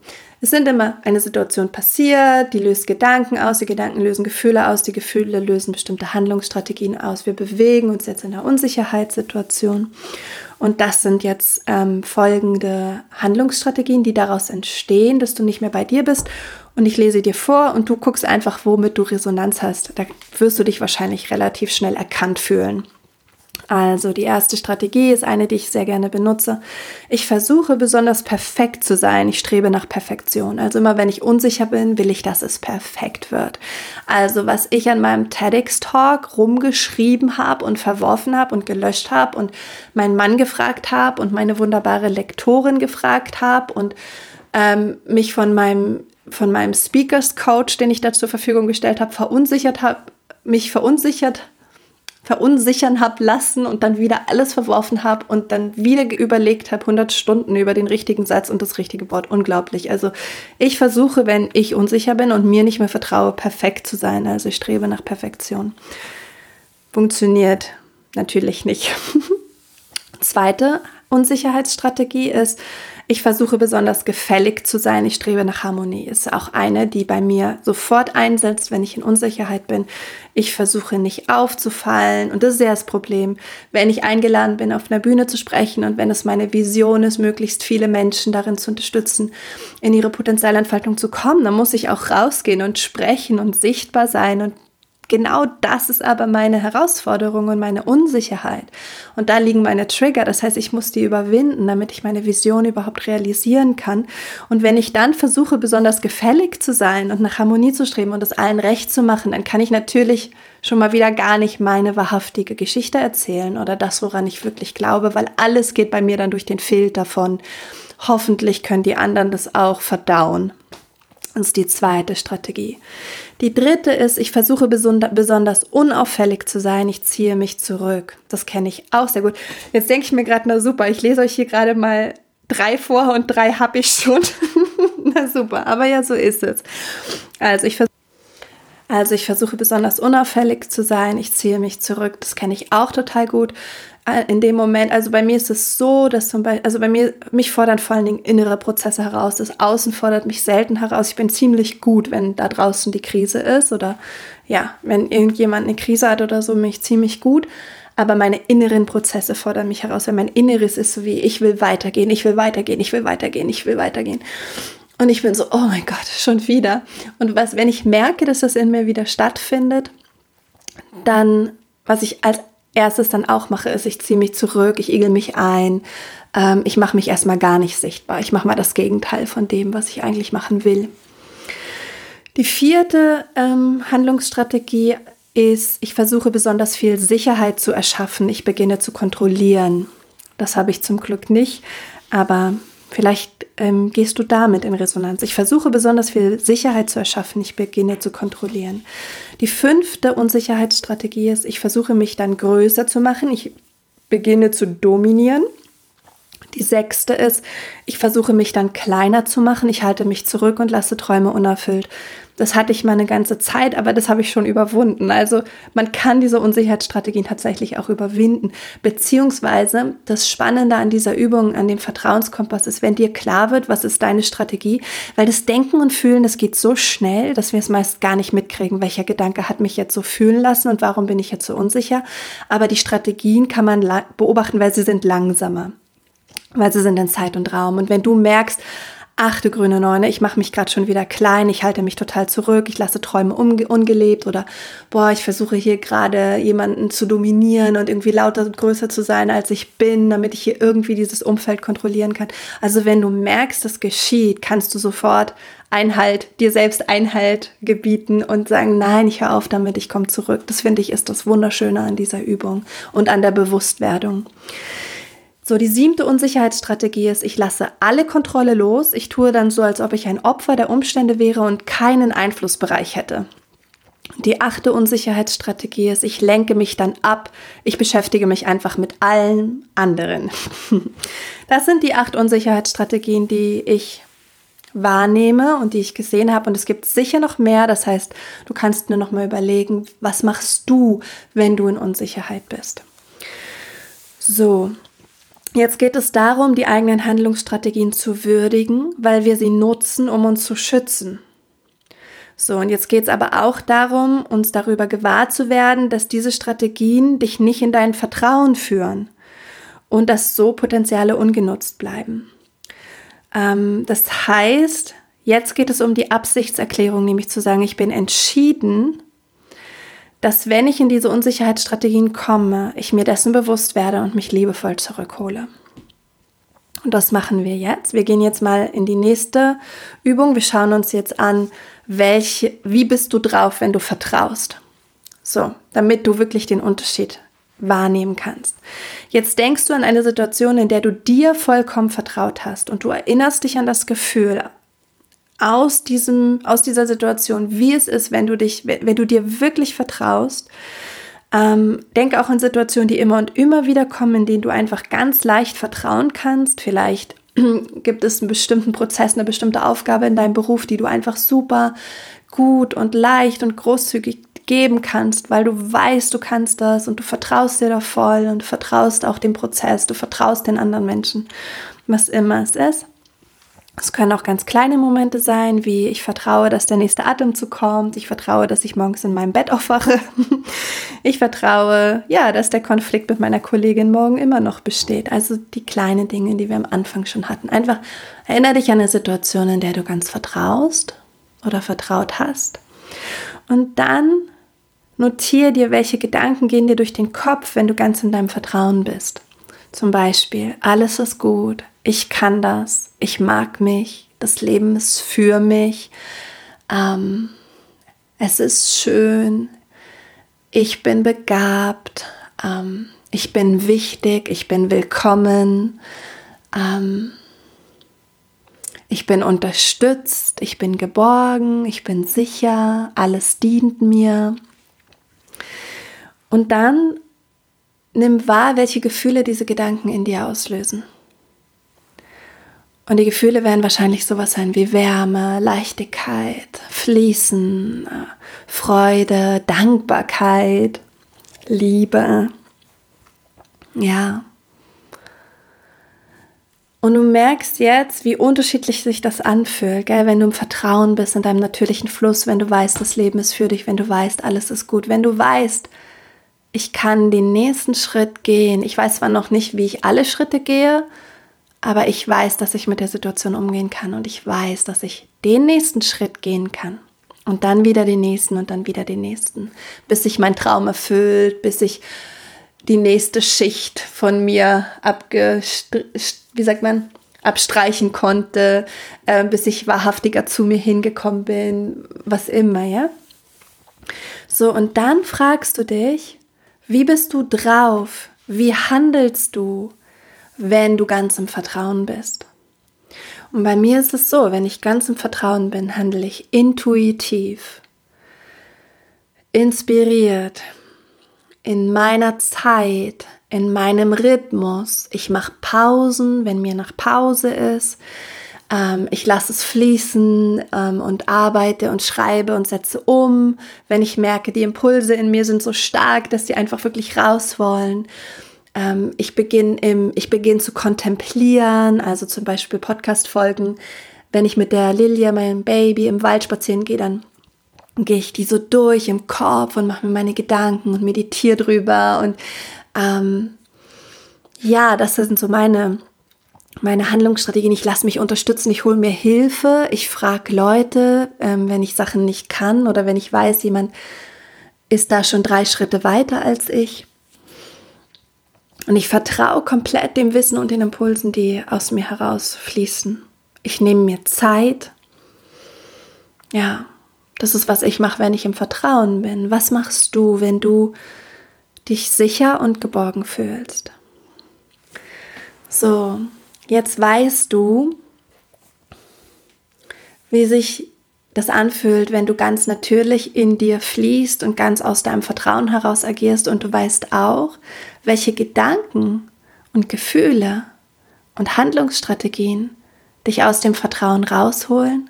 [0.44, 4.82] es sind immer eine Situation passiert, die löst Gedanken aus, die Gedanken lösen Gefühle aus,
[4.82, 7.26] die Gefühle lösen bestimmte Handlungsstrategien aus.
[7.26, 9.92] Wir bewegen uns jetzt in einer Unsicherheitssituation.
[10.62, 15.82] Und das sind jetzt ähm, folgende Handlungsstrategien, die daraus entstehen, dass du nicht mehr bei
[15.82, 16.30] dir bist
[16.76, 19.98] und ich lese dir vor und du guckst einfach, womit du Resonanz hast.
[19.98, 20.06] Da
[20.38, 22.86] wirst du dich wahrscheinlich relativ schnell erkannt fühlen.
[23.68, 26.60] Also die erste Strategie ist eine, die ich sehr gerne benutze.
[27.08, 29.28] Ich versuche besonders perfekt zu sein.
[29.28, 30.58] Ich strebe nach Perfektion.
[30.58, 33.58] Also immer wenn ich unsicher bin, will ich, dass es perfekt wird.
[34.06, 39.52] Also was ich an meinem TEDx-Talk rumgeschrieben habe und verworfen habe und gelöscht habe und
[39.94, 43.94] meinen Mann gefragt habe und meine wunderbare Lektorin gefragt habe und
[44.52, 49.12] ähm, mich von meinem von meinem Speakers Coach, den ich da zur Verfügung gestellt habe,
[49.12, 49.98] verunsichert habe,
[50.44, 51.42] mich verunsichert,
[52.24, 57.12] verunsichern habe lassen und dann wieder alles verworfen habe und dann wieder überlegt habe, 100
[57.12, 59.30] Stunden über den richtigen Satz und das richtige Wort.
[59.30, 59.90] Unglaublich.
[59.90, 60.12] Also
[60.58, 64.28] ich versuche, wenn ich unsicher bin und mir nicht mehr vertraue, perfekt zu sein.
[64.28, 65.74] Also ich strebe nach Perfektion.
[66.92, 67.70] Funktioniert
[68.14, 68.94] natürlich nicht.
[70.20, 72.60] Zweite Unsicherheitsstrategie ist,
[73.12, 75.04] ich versuche besonders gefällig zu sein.
[75.04, 76.08] Ich strebe nach Harmonie.
[76.08, 79.84] Ist auch eine, die bei mir sofort einsetzt, wenn ich in Unsicherheit bin.
[80.32, 82.32] Ich versuche nicht aufzufallen.
[82.32, 83.36] Und das ist ja das Problem,
[83.70, 87.18] wenn ich eingeladen bin, auf einer Bühne zu sprechen und wenn es meine Vision ist,
[87.18, 89.30] möglichst viele Menschen darin zu unterstützen,
[89.82, 94.40] in ihre Potenzialentfaltung zu kommen, dann muss ich auch rausgehen und sprechen und sichtbar sein
[94.40, 94.54] und
[95.08, 98.64] genau das ist aber meine Herausforderung und meine Unsicherheit.
[99.16, 100.24] Und da liegen meine Trigger.
[100.24, 104.06] Das heißt, ich muss die überwinden, damit ich meine Vision überhaupt realisieren kann.
[104.48, 108.22] Und wenn ich dann versuche, besonders gefällig zu sein und nach Harmonie zu streben und
[108.22, 110.30] es allen recht zu machen, dann kann ich natürlich
[110.62, 115.14] schon mal wieder gar nicht meine wahrhaftige Geschichte erzählen oder das, woran ich wirklich glaube,
[115.14, 117.40] weil alles geht bei mir dann durch den Filter von
[118.06, 120.52] hoffentlich können die anderen das auch verdauen.
[121.34, 122.78] Das ist die zweite Strategie.
[123.42, 126.88] Die dritte ist, ich versuche besonders unauffällig zu sein.
[126.88, 128.16] Ich ziehe mich zurück.
[128.28, 129.34] Das kenne ich auch sehr gut.
[129.72, 132.14] Jetzt denke ich mir gerade, na super, ich lese euch hier gerade mal
[132.46, 134.20] drei vor und drei habe ich schon.
[135.04, 136.62] na super, aber ja, so ist es.
[137.40, 137.92] Also ich versuche
[138.86, 142.92] also ich versuche besonders unauffällig zu sein, ich ziehe mich zurück, das kenne ich auch
[142.92, 143.54] total gut.
[144.04, 146.88] Äh, in dem Moment, also bei mir ist es so, dass zum Beispiel, also bei
[146.88, 149.36] mir, mich fordern vor allen Dingen innere Prozesse heraus.
[149.36, 151.10] Das Außen fordert mich selten heraus.
[151.10, 153.98] Ich bin ziemlich gut, wenn da draußen die Krise ist oder
[154.48, 157.46] ja, wenn irgendjemand eine Krise hat oder so, mich ziemlich gut.
[157.94, 161.60] Aber meine inneren Prozesse fordern mich heraus, weil mein Inneres ist so wie, ich will
[161.60, 164.20] weitergehen, ich will weitergehen, ich will weitergehen, ich will weitergehen.
[164.98, 166.82] Und ich bin so, oh mein Gott, schon wieder.
[167.18, 169.90] Und was, wenn ich merke, dass das in mir wieder stattfindet,
[171.04, 171.52] dann,
[171.84, 172.40] was ich als
[172.74, 175.82] erstes dann auch mache, ist, ich ziehe mich zurück, ich igel mich ein,
[176.34, 178.20] ähm, ich mache mich erstmal gar nicht sichtbar.
[178.20, 180.88] Ich mache mal das Gegenteil von dem, was ich eigentlich machen will.
[182.36, 184.96] Die vierte ähm, Handlungsstrategie
[185.34, 188.28] ist, ich versuche besonders viel Sicherheit zu erschaffen.
[188.28, 189.86] Ich beginne zu kontrollieren.
[190.38, 191.62] Das habe ich zum Glück nicht,
[192.10, 192.54] aber
[192.92, 195.22] Vielleicht ähm, gehst du damit in Resonanz.
[195.22, 197.40] Ich versuche besonders viel Sicherheit zu erschaffen.
[197.40, 198.84] Ich beginne zu kontrollieren.
[199.40, 203.30] Die fünfte Unsicherheitsstrategie ist, ich versuche mich dann größer zu machen.
[203.30, 203.52] Ich
[204.10, 205.42] beginne zu dominieren.
[206.54, 207.42] Die sechste ist,
[207.86, 211.88] ich versuche mich dann kleiner zu machen, ich halte mich zurück und lasse Träume unerfüllt.
[212.36, 215.10] Das hatte ich mal eine ganze Zeit, aber das habe ich schon überwunden.
[215.10, 215.42] Also
[215.74, 218.52] man kann diese Unsicherheitsstrategien tatsächlich auch überwinden.
[218.82, 223.84] Beziehungsweise das Spannende an dieser Übung, an dem Vertrauenskompass ist, wenn dir klar wird, was
[223.84, 224.80] ist deine Strategie,
[225.14, 228.32] weil das Denken und Fühlen, das geht so schnell, dass wir es meist gar nicht
[228.32, 231.54] mitkriegen, welcher Gedanke hat mich jetzt so fühlen lassen und warum bin ich jetzt so
[231.54, 232.02] unsicher.
[232.48, 233.86] Aber die Strategien kann man
[234.16, 235.72] beobachten, weil sie sind langsamer
[236.54, 237.78] weil sie sind in Zeit und Raum.
[237.78, 238.60] Und wenn du merkst,
[239.16, 242.68] achte grüne Neune, ich mache mich gerade schon wieder klein, ich halte mich total zurück,
[242.68, 244.46] ich lasse Träume ungelebt oder
[244.90, 249.30] boah, ich versuche hier gerade jemanden zu dominieren und irgendwie lauter und größer zu sein,
[249.30, 252.28] als ich bin, damit ich hier irgendwie dieses Umfeld kontrollieren kann.
[252.60, 255.34] Also wenn du merkst, das geschieht, kannst du sofort
[255.70, 260.42] Einhalt, dir selbst Einhalt gebieten und sagen, nein, ich höre auf damit, ich komme zurück.
[260.46, 264.26] Das finde ich ist das Wunderschöne an dieser Übung und an der Bewusstwerdung.
[265.44, 268.92] So, die siebte Unsicherheitsstrategie ist, ich lasse alle Kontrolle los.
[268.92, 272.94] Ich tue dann so, als ob ich ein Opfer der Umstände wäre und keinen Einflussbereich
[272.94, 273.26] hätte.
[274.18, 277.32] Die achte Unsicherheitsstrategie ist, ich lenke mich dann ab.
[277.64, 280.30] Ich beschäftige mich einfach mit allen anderen.
[281.48, 284.02] Das sind die acht Unsicherheitsstrategien, die ich
[284.72, 286.48] wahrnehme und die ich gesehen habe.
[286.48, 287.66] Und es gibt sicher noch mehr.
[287.66, 288.14] Das heißt,
[288.46, 291.00] du kannst nur noch mal überlegen, was machst du,
[291.34, 292.82] wenn du in Unsicherheit bist.
[294.18, 294.70] So,
[295.54, 300.44] Jetzt geht es darum, die eigenen Handlungsstrategien zu würdigen, weil wir sie nutzen, um uns
[300.44, 301.18] zu schützen.
[302.36, 306.32] So, und jetzt geht es aber auch darum, uns darüber gewahr zu werden, dass diese
[306.32, 309.10] Strategien dich nicht in dein Vertrauen führen
[309.88, 312.30] und dass so Potenziale ungenutzt bleiben.
[313.34, 319.02] Ähm, das heißt, jetzt geht es um die Absichtserklärung, nämlich zu sagen, ich bin entschieden,
[320.22, 324.76] dass wenn ich in diese Unsicherheitsstrategien komme, ich mir dessen bewusst werde und mich liebevoll
[324.76, 325.48] zurückhole.
[326.84, 327.92] Und das machen wir jetzt.
[327.92, 329.56] Wir gehen jetzt mal in die nächste
[330.04, 330.34] Übung.
[330.34, 331.50] Wir schauen uns jetzt an,
[331.86, 334.60] welche, wie bist du drauf, wenn du vertraust.
[335.24, 337.20] So, damit du wirklich den Unterschied
[337.58, 338.56] wahrnehmen kannst.
[339.08, 342.90] Jetzt denkst du an eine Situation, in der du dir vollkommen vertraut hast und du
[342.90, 344.44] erinnerst dich an das Gefühl,
[345.38, 349.74] aus diesem, aus dieser Situation, wie es ist, wenn du dich, wenn du dir wirklich
[349.74, 350.48] vertraust.
[351.32, 354.90] Ähm, denke auch an Situationen, die immer und immer wieder kommen, in denen du einfach
[354.90, 356.60] ganz leicht vertrauen kannst.
[356.60, 357.14] Vielleicht
[357.82, 361.74] gibt es einen bestimmten Prozess, eine bestimmte Aufgabe in deinem Beruf, die du einfach super
[362.30, 367.02] gut und leicht und großzügig geben kannst, weil du weißt, du kannst das und du
[367.02, 371.28] vertraust dir da voll und vertraust auch dem Prozess, du vertraust den anderen Menschen,
[371.86, 372.86] was immer es ist.
[373.76, 377.96] Es können auch ganz kleine Momente sein, wie ich vertraue, dass der nächste Atemzug kommt.
[377.96, 380.00] Ich vertraue, dass ich morgens in meinem Bett aufwache.
[381.04, 385.10] Ich vertraue, ja, dass der Konflikt mit meiner Kollegin morgen immer noch besteht.
[385.10, 387.48] Also die kleinen Dinge, die wir am Anfang schon hatten.
[387.48, 387.80] Einfach
[388.24, 390.94] erinnere dich an eine Situation, in der du ganz vertraust
[391.44, 392.60] oder vertraut hast.
[393.48, 394.12] Und dann
[394.96, 398.84] notiere dir, welche Gedanken gehen dir durch den Kopf, wenn du ganz in deinem Vertrauen
[398.84, 399.22] bist.
[399.72, 405.40] Zum Beispiel, alles ist gut, ich kann das, ich mag mich, das Leben ist für
[405.40, 405.90] mich,
[406.70, 407.30] ähm,
[408.18, 409.48] es ist schön,
[410.50, 412.04] ich bin begabt,
[412.42, 415.80] ähm, ich bin wichtig, ich bin willkommen,
[416.54, 417.12] ähm,
[418.88, 424.36] ich bin unterstützt, ich bin geborgen, ich bin sicher, alles dient mir.
[426.30, 427.00] Und dann
[427.94, 430.84] nimm wahr, welche Gefühle diese Gedanken in dir auslösen.
[432.86, 437.88] Und die Gefühle werden wahrscheinlich sowas sein wie Wärme, Leichtigkeit, Fließen,
[438.46, 440.80] Freude, Dankbarkeit,
[441.46, 442.28] Liebe.
[443.74, 444.24] Ja.
[446.80, 450.04] Und du merkst jetzt, wie unterschiedlich sich das anfühlt, gell?
[450.06, 453.34] wenn du im Vertrauen bist, in deinem natürlichen Fluss, wenn du weißt, das Leben ist
[453.34, 455.68] für dich, wenn du weißt, alles ist gut, wenn du weißt,
[456.50, 458.64] ich kann den nächsten Schritt gehen.
[458.64, 460.84] Ich weiß zwar noch nicht, wie ich alle Schritte gehe,
[461.62, 465.08] aber ich weiß, dass ich mit der Situation umgehen kann und ich weiß, dass ich
[465.24, 466.78] den nächsten Schritt gehen kann
[467.24, 469.52] und dann wieder den nächsten und dann wieder den nächsten,
[469.86, 471.80] bis sich mein Traum erfüllt, bis ich
[472.68, 475.40] die nächste Schicht von mir abge
[476.34, 476.90] wie sagt man
[477.22, 478.66] abstreichen konnte,
[479.06, 482.90] äh, bis ich wahrhaftiger zu mir hingekommen bin, was immer, ja.
[484.26, 486.18] So und dann fragst du dich,
[486.66, 488.08] wie bist du drauf?
[488.26, 489.72] Wie handelst du?
[490.36, 492.26] Wenn du ganz im Vertrauen bist.
[493.32, 497.62] Und bei mir ist es so, wenn ich ganz im Vertrauen bin, handle ich intuitiv,
[499.32, 500.42] inspiriert,
[501.42, 504.88] in meiner Zeit, in meinem Rhythmus.
[504.92, 507.78] Ich mache Pausen, wenn mir nach Pause ist.
[508.50, 513.96] Ähm, ich lasse es fließen ähm, und arbeite und schreibe und setze um, wenn ich
[513.96, 517.88] merke, die Impulse in mir sind so stark, dass sie einfach wirklich raus wollen.
[518.54, 523.56] Ähm, ich beginne beginne zu kontemplieren, also zum Beispiel Podcast-Folgen.
[524.12, 527.02] Wenn ich mit der Lilie, meinem Baby, im Wald spazieren gehe, dann
[527.76, 532.00] gehe ich die so durch im Kopf und mache mir meine Gedanken und meditiere drüber.
[532.02, 532.16] Und
[532.74, 533.38] ähm,
[534.40, 535.78] ja, das sind so meine,
[536.60, 537.52] meine Handlungsstrategien.
[537.52, 542.04] Ich lasse mich unterstützen, ich hole mir Hilfe, ich frage Leute, ähm, wenn ich Sachen
[542.04, 543.72] nicht kann oder wenn ich weiß, jemand
[544.68, 546.86] ist da schon drei Schritte weiter als ich.
[548.66, 553.02] Und ich vertraue komplett dem Wissen und den Impulsen, die aus mir herausfließen.
[553.42, 554.72] Ich nehme mir Zeit.
[556.32, 556.66] Ja,
[557.18, 559.30] das ist, was ich mache, wenn ich im Vertrauen bin.
[559.30, 560.74] Was machst du, wenn du
[561.68, 563.72] dich sicher und geborgen fühlst?
[565.48, 566.00] So,
[566.48, 567.76] jetzt weißt du,
[570.10, 570.71] wie sich
[571.14, 575.84] das anfühlt, wenn du ganz natürlich in dir fließt und ganz aus deinem Vertrauen heraus
[575.84, 577.38] agierst und du weißt auch,
[577.84, 579.08] welche Gedanken
[579.52, 580.44] und Gefühle
[581.18, 582.50] und Handlungsstrategien
[583.06, 584.88] dich aus dem Vertrauen rausholen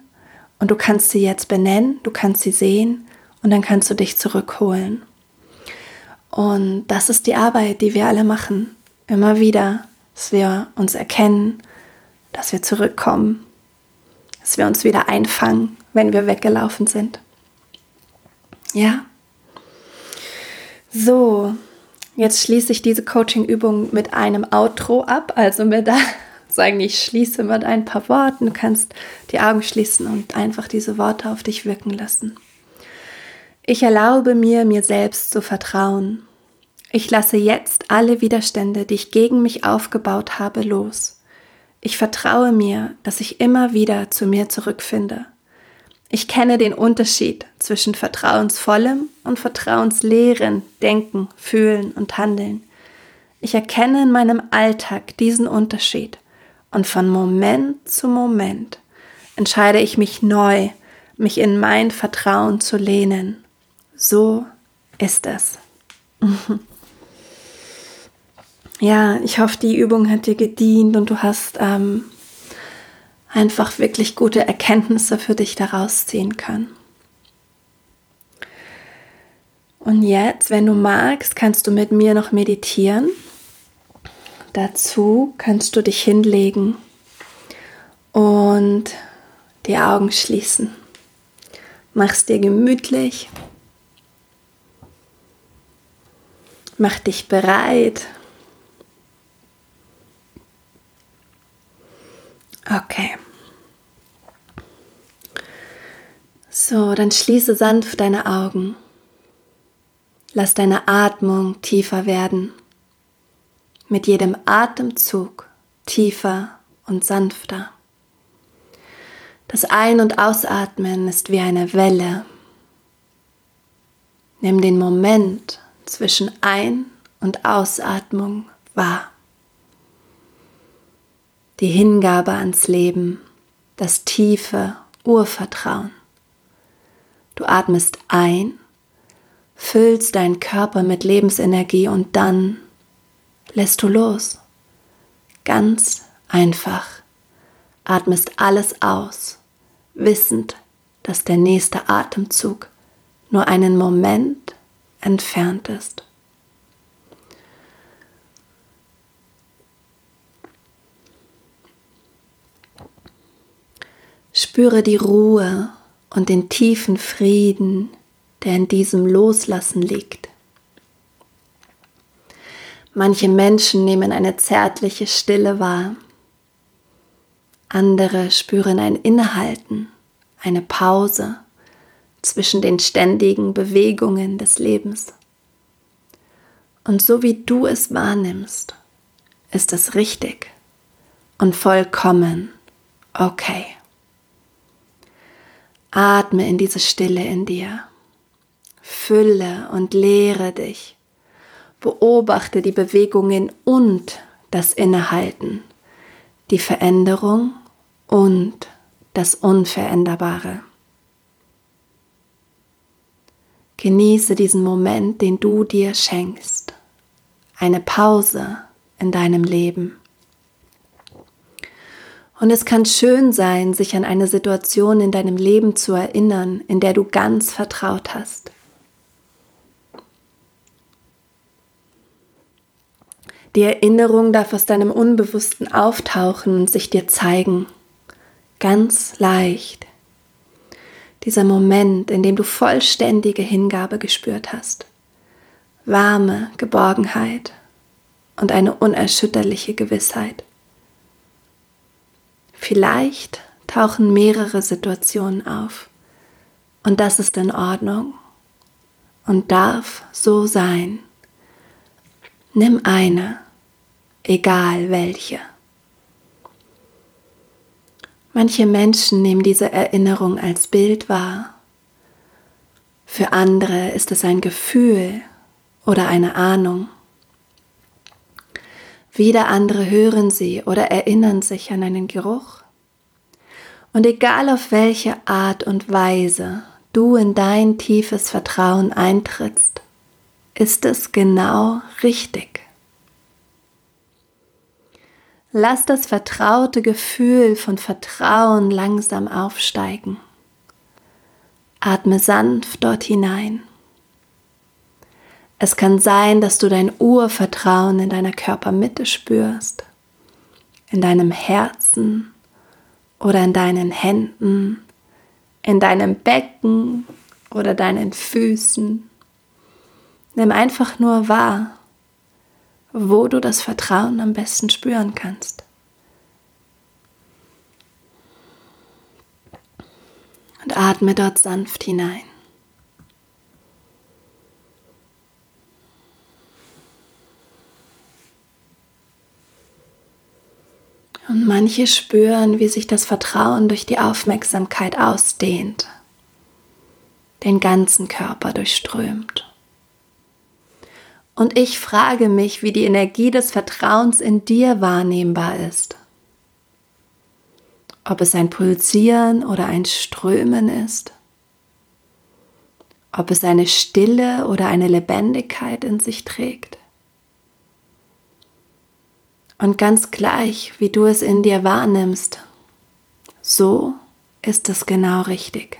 [0.60, 3.04] und du kannst sie jetzt benennen, du kannst sie sehen
[3.42, 5.02] und dann kannst du dich zurückholen.
[6.30, 8.76] Und das ist die Arbeit, die wir alle machen.
[9.08, 11.58] Immer wieder, dass wir uns erkennen,
[12.32, 13.44] dass wir zurückkommen,
[14.40, 17.20] dass wir uns wieder einfangen wenn wir weggelaufen sind.
[18.72, 19.04] Ja.
[20.92, 21.54] So,
[22.16, 25.32] jetzt schließe ich diese Coaching-Übung mit einem Outro ab.
[25.36, 25.96] Also mir da
[26.48, 28.46] sagen, ich schließe mit ein paar Worten.
[28.46, 28.94] Du kannst
[29.30, 32.36] die Augen schließen und einfach diese Worte auf dich wirken lassen.
[33.64, 36.22] Ich erlaube mir, mir selbst zu vertrauen.
[36.90, 41.20] Ich lasse jetzt alle Widerstände, die ich gegen mich aufgebaut habe, los.
[41.80, 45.26] Ich vertraue mir, dass ich immer wieder zu mir zurückfinde.
[46.14, 52.62] Ich kenne den Unterschied zwischen vertrauensvollem und vertrauensleeren Denken, Fühlen und Handeln.
[53.40, 56.18] Ich erkenne in meinem Alltag diesen Unterschied
[56.70, 58.78] und von Moment zu Moment
[59.36, 60.68] entscheide ich mich neu,
[61.16, 63.42] mich in mein Vertrauen zu lehnen.
[63.96, 64.44] So
[64.98, 65.58] ist es.
[68.80, 72.06] Ja, ich hoffe, die Übung hat dir gedient und du hast ähm,
[73.32, 76.68] einfach wirklich gute Erkenntnisse für dich daraus ziehen können.
[79.78, 83.08] Und jetzt, wenn du magst, kannst du mit mir noch meditieren.
[84.52, 86.76] Dazu kannst du dich hinlegen
[88.12, 88.94] und
[89.66, 90.72] die Augen schließen.
[91.94, 93.28] Mach's dir gemütlich.
[96.78, 98.06] Mach dich bereit.
[102.66, 103.16] Okay.
[106.50, 108.76] So, dann schließe sanft deine Augen.
[110.34, 112.52] Lass deine Atmung tiefer werden.
[113.88, 115.48] Mit jedem Atemzug
[115.86, 117.70] tiefer und sanfter.
[119.48, 122.24] Das Ein- und Ausatmen ist wie eine Welle.
[124.40, 126.86] Nimm den Moment zwischen Ein-
[127.20, 129.11] und Ausatmung wahr
[131.62, 133.20] die Hingabe ans Leben,
[133.76, 135.92] das tiefe Urvertrauen.
[137.36, 138.58] Du atmest ein,
[139.54, 142.56] füllst deinen Körper mit Lebensenergie und dann
[143.52, 144.40] lässt du los.
[145.44, 146.88] Ganz einfach.
[147.84, 149.38] Atmest alles aus,
[149.94, 150.56] wissend,
[151.04, 152.70] dass der nächste Atemzug
[153.30, 154.56] nur einen Moment
[155.00, 156.02] entfernt ist.
[164.52, 165.70] Spüre die Ruhe
[166.10, 167.88] und den tiefen Frieden,
[168.44, 170.28] der in diesem Loslassen liegt.
[172.92, 175.96] Manche Menschen nehmen eine zärtliche Stille wahr.
[177.70, 179.88] Andere spüren ein Innehalten,
[180.42, 181.38] eine Pause
[182.20, 185.14] zwischen den ständigen Bewegungen des Lebens.
[186.84, 188.74] Und so wie du es wahrnimmst,
[189.50, 190.50] ist es richtig
[191.38, 192.50] und vollkommen
[193.14, 193.64] okay.
[195.92, 197.80] Atme in diese Stille in dir.
[198.80, 200.96] Fülle und lehre dich.
[201.80, 205.62] Beobachte die Bewegungen und das Innehalten,
[206.50, 207.52] die Veränderung
[208.06, 208.68] und
[209.12, 210.60] das Unveränderbare.
[213.76, 216.72] Genieße diesen Moment, den du dir schenkst.
[217.58, 218.58] Eine Pause
[218.98, 219.98] in deinem Leben.
[222.42, 226.80] Und es kann schön sein, sich an eine Situation in deinem Leben zu erinnern, in
[226.80, 228.50] der du ganz vertraut hast.
[233.54, 237.66] Die Erinnerung darf aus deinem Unbewussten auftauchen und sich dir zeigen.
[238.58, 239.86] Ganz leicht.
[241.22, 244.86] Dieser Moment, in dem du vollständige Hingabe gespürt hast.
[245.84, 247.52] Warme Geborgenheit
[248.34, 250.42] und eine unerschütterliche Gewissheit.
[252.62, 255.90] Vielleicht tauchen mehrere Situationen auf.
[256.84, 258.14] Und das ist in Ordnung
[259.26, 261.00] und darf so sein.
[262.54, 263.40] Nimm eine,
[264.22, 265.40] egal welche.
[268.32, 271.54] Manche Menschen nehmen diese Erinnerung als Bild wahr.
[273.06, 275.20] Für andere ist es ein Gefühl
[275.84, 276.88] oder eine Ahnung.
[279.14, 282.62] Wieder andere hören sie oder erinnern sich an einen Geruch.
[283.92, 286.62] Und egal auf welche Art und Weise
[286.94, 289.82] du in dein tiefes Vertrauen eintrittst,
[290.54, 292.60] ist es genau richtig.
[295.52, 300.16] Lass das vertraute Gefühl von Vertrauen langsam aufsteigen.
[301.80, 303.62] Atme sanft dort hinein.
[305.62, 309.84] Es kann sein, dass du dein Urvertrauen in deiner Körpermitte spürst,
[310.90, 312.34] in deinem Herzen
[313.20, 314.82] oder in deinen Händen,
[315.62, 317.06] in deinem Becken
[317.52, 319.08] oder deinen Füßen.
[320.34, 321.78] Nimm einfach nur wahr,
[322.92, 325.62] wo du das Vertrauen am besten spüren kannst.
[330.64, 332.31] Und atme dort sanft hinein.
[341.28, 345.86] Und manche spüren, wie sich das Vertrauen durch die Aufmerksamkeit ausdehnt,
[347.44, 349.48] den ganzen Körper durchströmt.
[351.34, 355.96] Und ich frage mich, wie die Energie des Vertrauens in dir wahrnehmbar ist.
[358.04, 361.12] Ob es ein Pulsieren oder ein Strömen ist.
[363.12, 366.78] Ob es eine Stille oder eine Lebendigkeit in sich trägt.
[369.62, 372.40] Und ganz gleich, wie du es in dir wahrnimmst,
[373.42, 373.94] so
[374.44, 375.78] ist es genau richtig.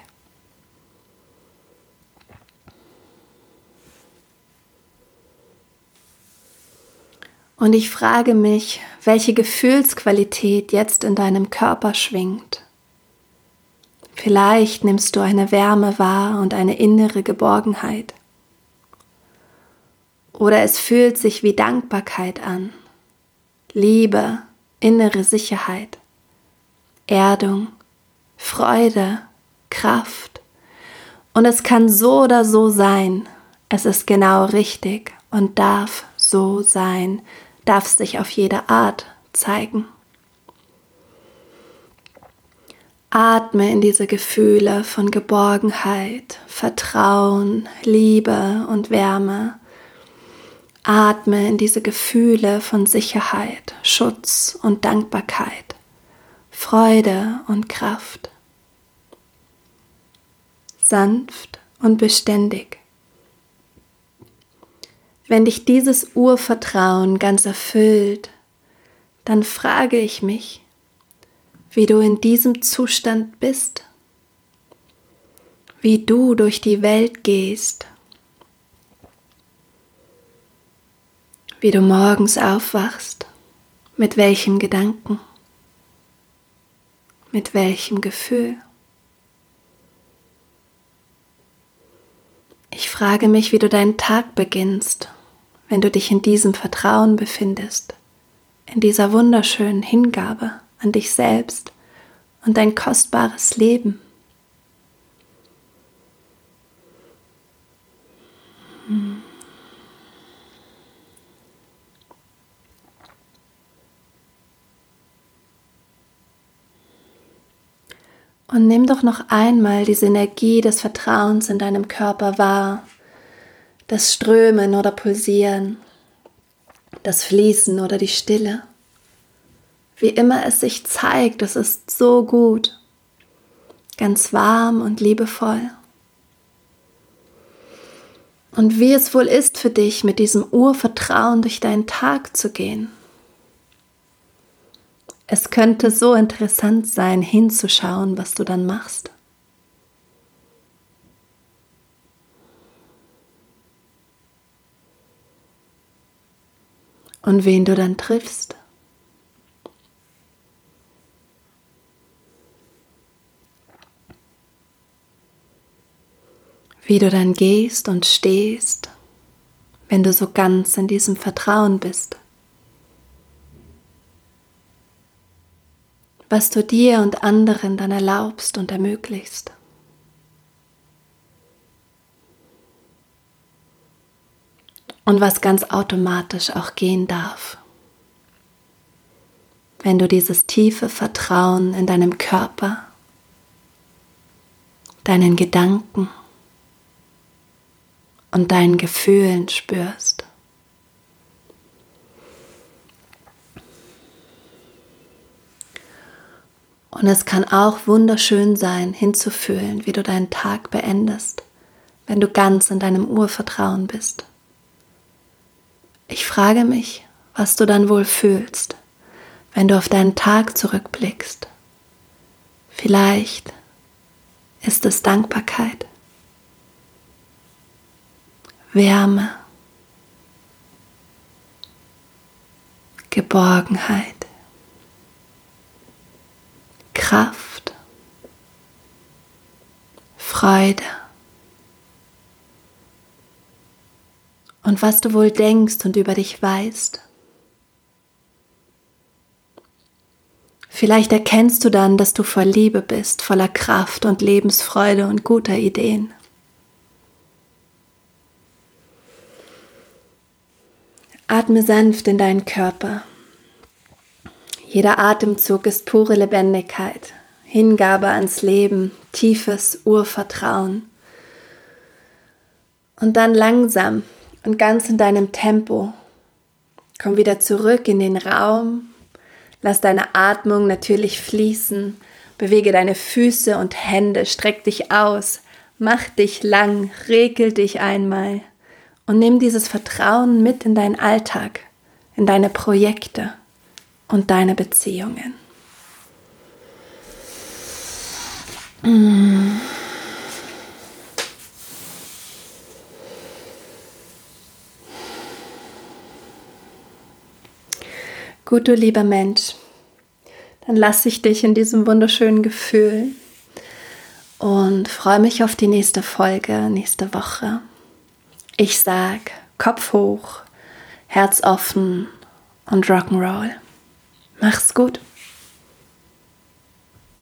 [7.56, 12.62] Und ich frage mich, welche Gefühlsqualität jetzt in deinem Körper schwingt.
[14.14, 18.14] Vielleicht nimmst du eine Wärme wahr und eine innere Geborgenheit.
[20.32, 22.72] Oder es fühlt sich wie Dankbarkeit an
[23.74, 24.38] Liebe,
[24.80, 25.98] innere Sicherheit,
[27.06, 27.68] Erdung,
[28.36, 29.20] Freude,
[29.70, 30.42] Kraft.
[31.32, 33.26] Und es kann so oder so sein.
[33.70, 37.22] Es ist genau richtig und darf so sein,
[37.64, 39.86] darf sich auf jede Art zeigen.
[43.08, 49.54] Atme in diese Gefühle von Geborgenheit, Vertrauen, Liebe und Wärme
[50.84, 55.76] Atme in diese Gefühle von Sicherheit, Schutz und Dankbarkeit,
[56.50, 58.30] Freude und Kraft.
[60.82, 62.78] Sanft und beständig.
[65.28, 68.30] Wenn dich dieses Urvertrauen ganz erfüllt,
[69.24, 70.62] dann frage ich mich,
[71.70, 73.84] wie du in diesem Zustand bist,
[75.80, 77.86] wie du durch die Welt gehst
[81.62, 83.24] wie du morgens aufwachst,
[83.96, 85.20] mit welchem Gedanken,
[87.30, 88.56] mit welchem Gefühl.
[92.72, 95.08] Ich frage mich, wie du deinen Tag beginnst,
[95.68, 97.94] wenn du dich in diesem Vertrauen befindest,
[98.66, 101.70] in dieser wunderschönen Hingabe an dich selbst
[102.44, 104.00] und dein kostbares Leben.
[108.88, 109.22] Hm.
[118.52, 122.86] Und nimm doch noch einmal diese Energie des Vertrauens in deinem Körper wahr,
[123.86, 125.78] das Strömen oder Pulsieren,
[127.02, 128.62] das Fließen oder die Stille.
[129.96, 132.78] Wie immer es sich zeigt, es ist so gut,
[133.96, 135.70] ganz warm und liebevoll.
[138.54, 142.90] Und wie es wohl ist für dich, mit diesem Urvertrauen durch deinen Tag zu gehen.
[145.34, 149.10] Es könnte so interessant sein, hinzuschauen, was du dann machst.
[157.22, 158.56] Und wen du dann triffst.
[166.84, 168.90] Wie du dann gehst und stehst,
[169.88, 172.18] wenn du so ganz in diesem Vertrauen bist.
[176.32, 179.50] Was du dir und anderen dann erlaubst und ermöglicht.
[185.04, 187.58] Und was ganz automatisch auch gehen darf,
[189.80, 192.82] wenn du dieses tiefe Vertrauen in deinem Körper,
[195.04, 196.08] deinen Gedanken
[198.30, 200.21] und deinen Gefühlen spürst.
[206.92, 211.42] Und es kann auch wunderschön sein, hinzufühlen, wie du deinen Tag beendest,
[212.06, 214.26] wenn du ganz in deinem Urvertrauen bist.
[216.06, 218.76] Ich frage mich, was du dann wohl fühlst,
[219.54, 221.48] wenn du auf deinen Tag zurückblickst.
[222.68, 223.54] Vielleicht
[224.60, 225.86] ist es Dankbarkeit,
[228.74, 229.30] Wärme,
[233.08, 234.21] Geborgenheit.
[237.02, 237.74] Kraft,
[240.16, 240.84] Freude.
[244.62, 247.00] Und was du wohl denkst und über dich weißt.
[250.68, 255.56] Vielleicht erkennst du dann, dass du voll Liebe bist, voller Kraft und Lebensfreude und guter
[255.56, 256.14] Ideen.
[261.26, 263.02] Atme sanft in deinen Körper.
[264.72, 267.12] Jeder Atemzug ist pure Lebendigkeit,
[267.44, 270.88] Hingabe ans Leben, tiefes Urvertrauen.
[272.98, 274.02] Und dann langsam
[274.44, 275.92] und ganz in deinem Tempo.
[277.02, 278.88] Komm wieder zurück in den Raum,
[279.60, 282.00] lass deine Atmung natürlich fließen,
[282.38, 285.42] bewege deine Füße und Hände, streck dich aus,
[285.78, 288.40] mach dich lang, regel dich einmal.
[289.06, 291.60] Und nimm dieses Vertrauen mit in deinen Alltag,
[292.16, 293.34] in deine Projekte
[294.12, 295.34] und deine Beziehungen.
[308.44, 309.54] Gut, du lieber Mensch,
[310.66, 313.12] dann lasse ich dich in diesem wunderschönen Gefühl
[314.38, 317.60] und freue mich auf die nächste Folge, nächste Woche.
[318.58, 319.20] Ich sag
[319.56, 320.40] Kopf hoch,
[321.06, 322.08] Herz offen
[322.66, 323.61] und Rock'n'Roll.
[324.42, 324.98] Mach's gut.